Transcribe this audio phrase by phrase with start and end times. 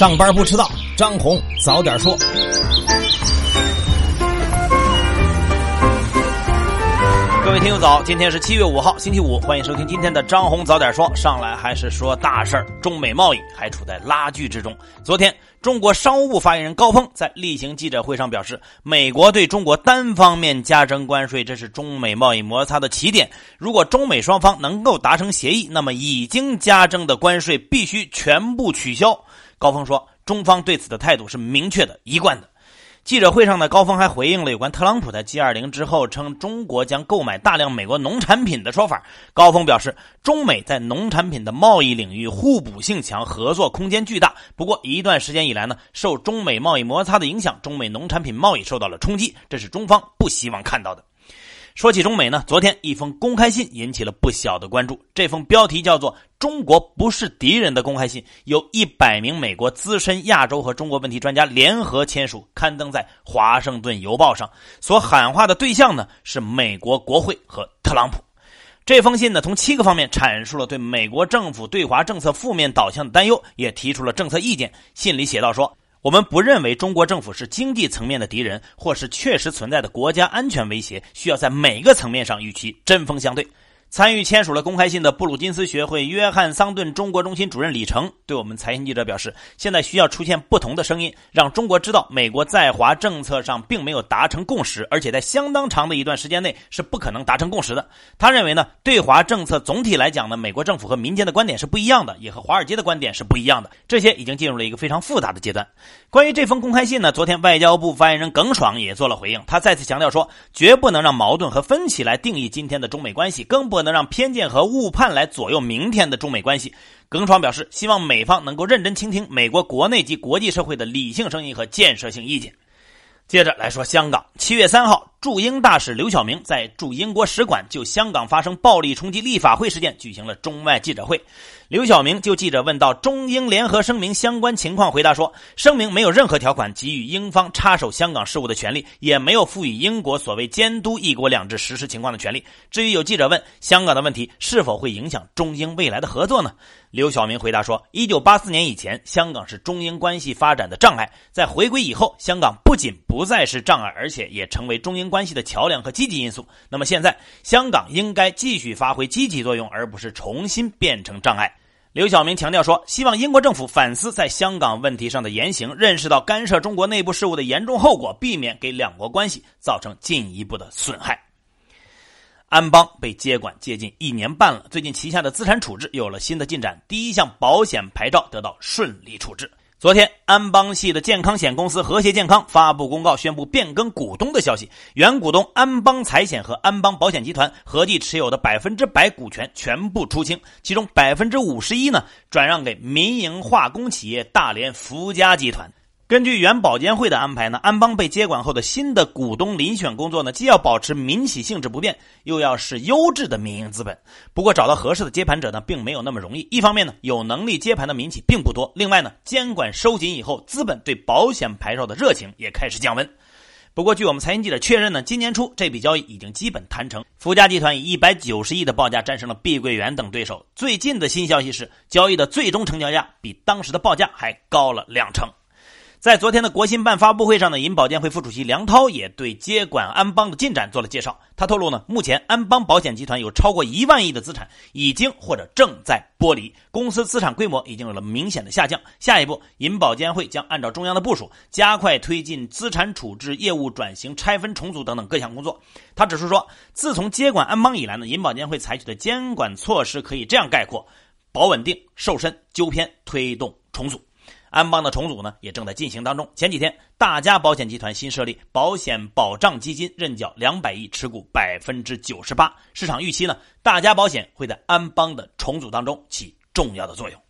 [0.00, 2.16] 上班不迟到，张红早点说。
[7.44, 11.14] 各位听友早，今天是七月五号，星期五，欢迎收听今天的张红早点说。
[11.14, 14.74] 上来还是说大事儿，中美贸易还处在拉锯之中。
[15.04, 23.28] 昨天，中国商务部发言人高峰在例行记者会上表示，美国对中国单方面加征关税，这是中美贸易摩擦的起点。
[23.58, 29.22] 如果中美双方能够达成协议，那么已经加征的关税必须全部取消。
[29.60, 32.48] 高峰说，中方对此的态度是明确的、一贯的。
[33.04, 39.02] 记者会上呢，高峰还回应了有关特朗普在 G20 之后称中国将购买大量美国农产品的说法。
[39.34, 44.34] 高峰表示，中美在农产品的贸易领域互补性强，合作空间巨大。
[44.56, 51.04] 不过，一段时间以来呢，受中美贸易摩擦的影响，中美农产品贸易受到了冲击，这是中方不希望看到的。
[51.80, 55.00] 说起中美呢，昨天一封公开信引起了不小的关注。
[55.14, 64.50] 这封标题叫做“中国不是敌人”的公开信，有一百名美国资深亚洲和中国问题专家联合签署，刊登在《华盛顿邮报》上。
[64.82, 68.22] 所喊话的对象呢，是美国国会和特朗普。
[68.84, 74.70] 这封信呢，从七个方面阐述了对美国政府对华政策负面导向的担忧，也提出了政策意见。
[74.92, 75.74] 信里写道说。
[76.02, 83.46] 我们不认为中国政府是经济层面的敌人，或是确实存在的国家安全威胁，需要在每个层面上与其针锋相对。
[83.90, 97.84] 参与签署了公开信的布鲁金斯学会约翰桑顿中国中心主任李成对我们财经记者表示：“现在需要出现不同的声音，让中国知道美国在华政策上并没有达成共识，而且在相当长的一段时间内是不可能达成共识的。”
[98.16, 103.68] 他认为呢，对华政策总体来讲呢，美国政府和民间的观点是不一样的，也和华尔街的观点是不一样的。
[103.88, 105.66] 这些已经进入了一个非常复杂的阶段。
[106.10, 116.74] 关于这封公开信呢，昨天外交部发言人耿爽也做了回应，他再次强调说：“绝不能让矛盾和分歧来定义今天的中美关系，更不不能让偏见和误判来左右明天的中美关系。”
[117.08, 122.54] 耿爽表示，希望美方能够认真倾听美国国内及国际社会的理性声音和建设性意见。
[123.26, 131.22] 接着来说香港，七月三号，驻英大使刘晓明在驻英国使馆就香港发生暴力冲击立法会事件举行了中外记者会。
[131.68, 142.42] 刘晓明就记者问到中英联合声明相关情况，回答说，声明没有任何条款给予英方插手香港事务的权利，也没有赋予英国所谓监督“一国两制”实施情况的权利。
[142.70, 146.52] 至于有记者问香港的问题是否会影响中英未来的合作呢？
[146.90, 156.46] 刘晓明回答说，一九八四年以前，香港是中英关系发展的障碍，在回归以后，香港不仅不再是障碍，而且也成为中英关系的桥梁和积极因素。
[156.68, 161.52] 那么现在，香港应该继续发挥积极作用，而不是重新变成障碍。
[161.92, 171.20] 刘晓明强调说：“希望英国政府反思在香港问题上的言行，认识到干涉中国内部事务的严重后果，避免给两国关系造成进一步的损害。”
[172.48, 179.50] 安邦被接管接近一年半了，最近旗下的资产处置有了新的进展，第一项保险牌照得到顺利处置。
[179.80, 184.68] 昨天，安邦系的健康险公司和谐健康发布公告，宣布变更股东的消息。
[184.92, 195.66] 原股东安邦财险和安邦保险集团合计持有的百分之百股权全部出清，其中百分之五十一呢转让给民营化工企业大连福佳集团。
[196.10, 203.96] 根据原保监会的安排呢，安邦被接管后的新的股东遴选工作呢，既要保持民企性质不变，又要是优质的民营资本。
[204.34, 206.48] 不过找到合适的接盘者呢，并没有那么容易。
[206.50, 213.08] 一方面呢，有能力接盘的民企并不多；另外呢，监管收紧以后，资本对保险牌照的热情也开始降温。
[213.72, 220.44] 不过，据我们财经记者确认呢，今年初这笔交易已经基本谈成，福家集团以一百九十亿的报价战胜了碧桂园等对手。
[220.56, 225.28] 最近的新消息是，交易的最终成交价比当时的报价还高了两成。
[226.00, 231.20] 在昨天的国新办发布会上呢，银保监会副主席梁涛也对接管安邦的进展做了介绍。
[231.36, 238.80] 他透露呢，目前安邦保险集团有超过一万亿的资产已经或者正在剥离，公司资产规模已经有了明显的下降。
[238.98, 245.60] 下一步，银保监会将按照中央的部署，加快推进资产处置、业务转型、拆分重组等等各项工作。
[245.94, 250.86] 他指出说，自从接管安邦以来呢，银保监会采取的监管措施可以这样概括：
[251.30, 254.00] 保稳定、瘦身、纠偏、推动重组。
[254.50, 256.28] 安邦的重组呢，也正在进行当中。
[256.34, 262.54] 前几天，大家保险集团新设立保险保障基金，认缴两百亿，持股百分之九十八。
[262.74, 267.20] 市场预期呢，大家保险会在安邦的重组当中起重要的作用。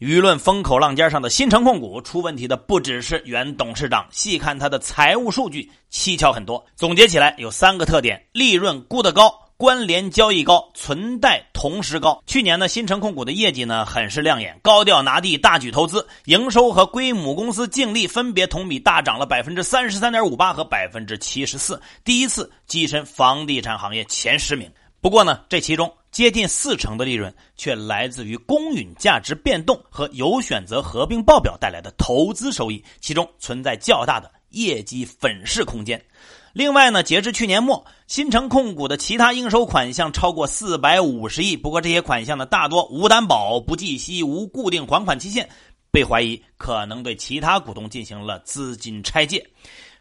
[0.00, 6.66] 舆论风口浪尖上的新城控股出问题的不只是原董事长，细看他的财务数据，蹊跷很多。
[6.74, 9.32] 总结起来有三个特点：利润估得高。
[9.62, 12.20] 关联交易高，存贷同时高。
[12.26, 24.68] 去年呢，新城控股的业绩呢很是亮眼，高调拿地，大举投资，营收和归母公司净利分别同比大涨了百分之三十三点五八和百分之七十四，第一次跻身房地产行业前十名。
[25.00, 36.04] 不过呢，这其中接近四成的利润却来自于公允价值变动和有选择合并报表带来的投资收益，其中存在较大的业绩粉饰空间。
[36.52, 37.82] 另外呢，截至去年末，
[38.12, 41.56] 新城控股的其他应收款项超过四百五十亿。
[41.56, 45.48] 不过这些款项呢，大多无担保、不计息、无固定还款期限，
[45.90, 49.42] 被怀疑可能对其他股东进行了资金拆借。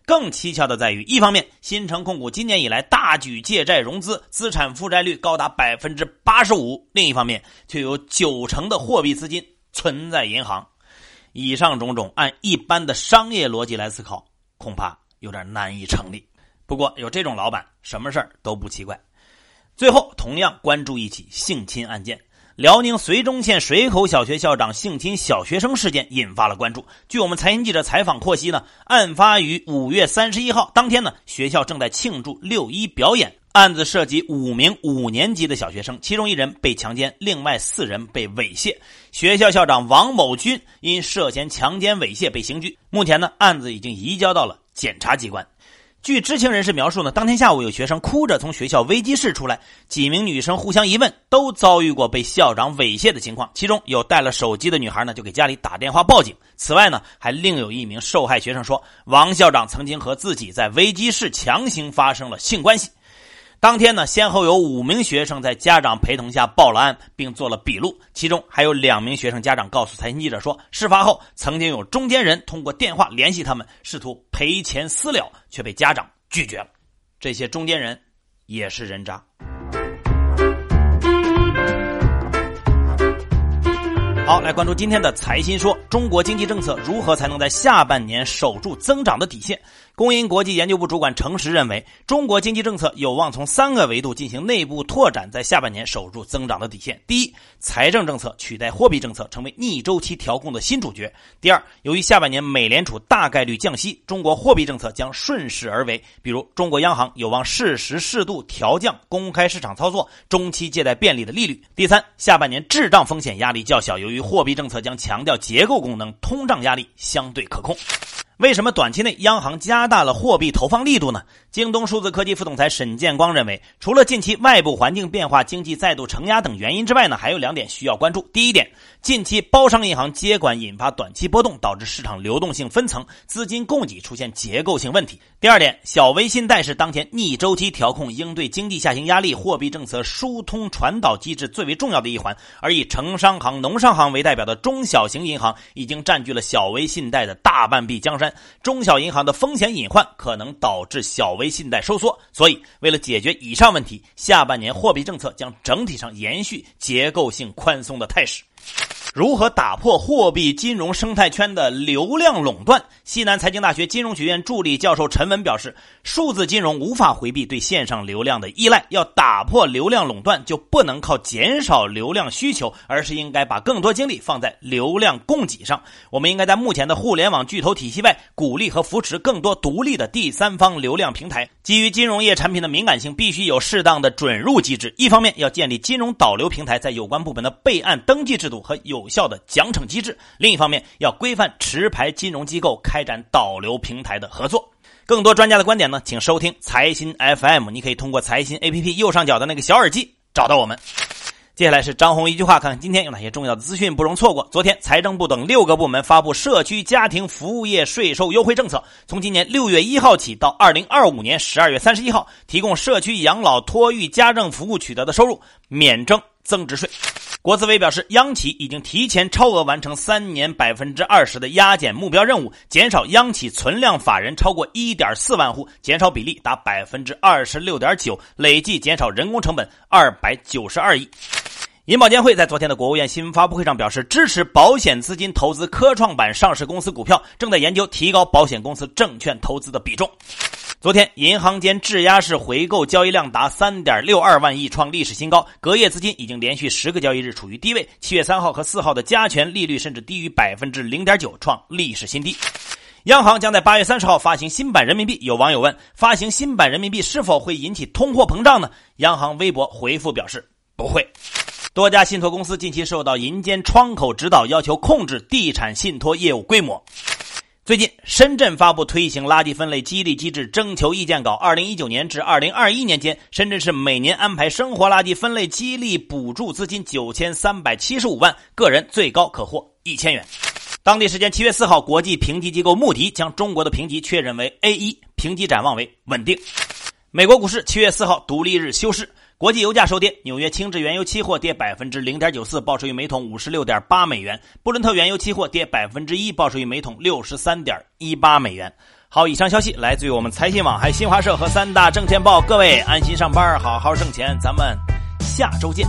[0.06, 9.42] 更蹊跷的在于，一方面，新城控股今年以来大举借债融资，资产负债率高达百分之八十五；另一方面，却有九成的货币资金
[9.72, 10.68] 存在银行。
[11.31, 14.25] 以上种种，按一般的商业逻辑来思考，
[14.58, 16.22] 恐怕有点难以成立。
[16.71, 18.97] 不过有这种老板，什么事儿都不奇怪。
[19.75, 22.18] 最后，同样关注一起性侵案件。
[22.56, 26.85] 辽宁绥中县水口小学校长性侵小学生事件引发了关注。
[27.09, 33.35] 据我们财经记者采访获悉呢，案发于五月三十一号当天呢，学校正在庆祝六一表演。
[33.51, 38.74] 案子涉及五名五年级的小学生，其中一人被强奸，另外四人被猥亵。
[39.12, 42.77] 学校校长王某军因涉嫌强奸猥亵被刑拘。
[42.89, 45.45] 目前呢，案子已经移交到了检察机关。
[46.03, 53.48] 据知情人士描述呢，当天下午有学生哭着从学校危机室出来，几名女生互相一问，都遭遇过被校长猥亵的情况。
[53.53, 56.36] 其中有带了手机的女孩呢，就给家里打电话报警。
[56.56, 62.89] 此外呢，还另有一名受害学生说，王校长曾经和自己在危机室强行发生了性关系。
[63.62, 67.96] 当天呢，先后有五名学生在家长陪同下报了案，并做了笔录。
[68.12, 76.66] 其中还有两名学生家长告诉财经记者说，事发后曾经有中间人通过电话联系他们，试图赔钱私了，却被家长拒绝了。
[77.19, 78.02] 这些中间人
[78.48, 79.24] 也是人渣。
[84.25, 89.62] 好，来关注今天的财新说：中国经济政策如何才能在下半年守住增长的底线？
[90.01, 97.00] 工银国际研究部主管程实认为，中国经济政策有望从三个维度进行内部拓展，在下半年守住增长的底线。
[97.06, 101.13] 第一，财政政策取代货币政策，成为逆周期调控的新主角。
[101.39, 111.62] 第二，由于下半年美联储大概率降息，中国货币政策将顺势而为，比如中国央行有望适时适度调降公开市场操作、中期借贷便利的利率。
[111.75, 117.77] 第三，下半年滞胀风险压力较小，由于货币政策将强调结构功能，通胀压力相对可控。
[118.41, 121.21] 为什么短期内央行加大了货币投放力度呢？
[121.51, 128.27] 京东数字科技副总裁沈建光认为，除了近期外部环境变化、经济再度承压等原因之外呢，还有两点需要关注。
[128.33, 128.67] 第一点，
[129.03, 135.21] 近期包商银行接管引发短期波动，导致市场流动性分层、资金供给出现结构性问题。
[135.41, 142.38] 第二点，小微信贷是当前逆周期调控、应对经济下行压力、货币政策疏通传导机制最为重要的一环。
[142.59, 148.31] 而以城商行、农商行为代表的中小型银行，已经占据了小微信贷的大半壁江山。
[148.61, 158.43] 中小银行的风险隐患可能导致小微信贷收缩，所以为了解决以上问题，下半年货币政策将整体上延续结构性宽松的态势。
[159.13, 162.81] 如何打破货币金融生态圈的流量垄断？
[163.04, 175.84] 西南财经大学金融学院助理教授陈文表示，数字金融无法回避对线上流量的依赖，要打破流量垄断，就不能靠减少流量需求，而是应该把更多精力放在流量供给上。
[176.10, 181.50] 我们应该在目前的互联网巨头体系外，鼓励和扶持更多独立的第三方流量平台。
[181.63, 184.94] 基于金融业产品的敏感性，必须有适当的准入机制。
[184.98, 194.68] 一方面要建立金融导流平台在有关部门的备案登记制度和有效的奖惩机制；另一方面要规范持牌金融机构开展导流平台的合作。
[195.06, 197.70] 更多专家的观点呢，请收听财新 FM。
[197.70, 200.80] 你可以通过财新 APP 右上角的那个小耳机找到我们。
[201.53, 204.48] 接下来是张红一句话，看看今天有哪些重要的资讯不容错过。
[204.53, 216.89] 昨天，财政部等六个部门发布社区家庭服务业税收优惠政策，从今年六月一号起到二零二五年十二月三十一号，提供社区养老、托育、家政服务取得的收入免征增值税。
[217.41, 231.10] 国资委表示，央企已经提前超额完成三年百分之二十的压减目标任务，减少央企存量法人超过一点四万户，减少比例达百分之二十六点九，累计减少人工成本二百九十二亿。
[231.85, 240.07] 银保监会在昨天的国务院新闻发布会上表示，支持保险资金投资科创板上市公司股票，正在研究提高保险公司证券投资的比重。
[240.79, 245.43] 昨天，银行间质押式回购交易量达三点六二万亿，创历史新高。
[245.59, 247.89] 隔夜资金已经连续十个交易日处于低位。
[248.00, 252.38] 七月三号和四号的加权利率甚至低于百分之零点九，创历史新低。
[253.05, 255.17] 央行将在八月三十号发行新版人民币。
[255.21, 258.69] 有网友问：发行新版人民币是否会引起通货膨胀呢？
[258.97, 261.03] 央行微博回复表示不会。
[261.74, 266.84] 多家信托公司近期受到银监窗口指导，要求控制地产信托业务规模。
[267.63, 271.32] 最近，深圳发布推行垃圾分类激励机制征求意见稿。
[271.36, 280.25] 二零一九年至二零二一年间，深圳市每年安排生活垃圾分类激励补助资金九千三百七十五万，个人最高可获一千元。
[280.84, 286.38] 当地时间七月四号，国际评级机构穆迪将中国的评级确认为 A 一，评级展望为稳定。
[287.12, 289.10] 美国股市七月四号独立日休市。
[289.41, 298.71] 国际油价收跌，纽约轻质原油期货跌百分之零点九四，报收于每桶五十六点八美元；布伦特原油期货跌百分之一，报收于每桶六十三点一八美元。
[299.10, 302.39] 好，以上消息来自于我们财新网、还新华社和三大证券报。
[302.39, 304.77] 各位安心上班，好好挣钱，咱们
[305.21, 305.88] 下周见。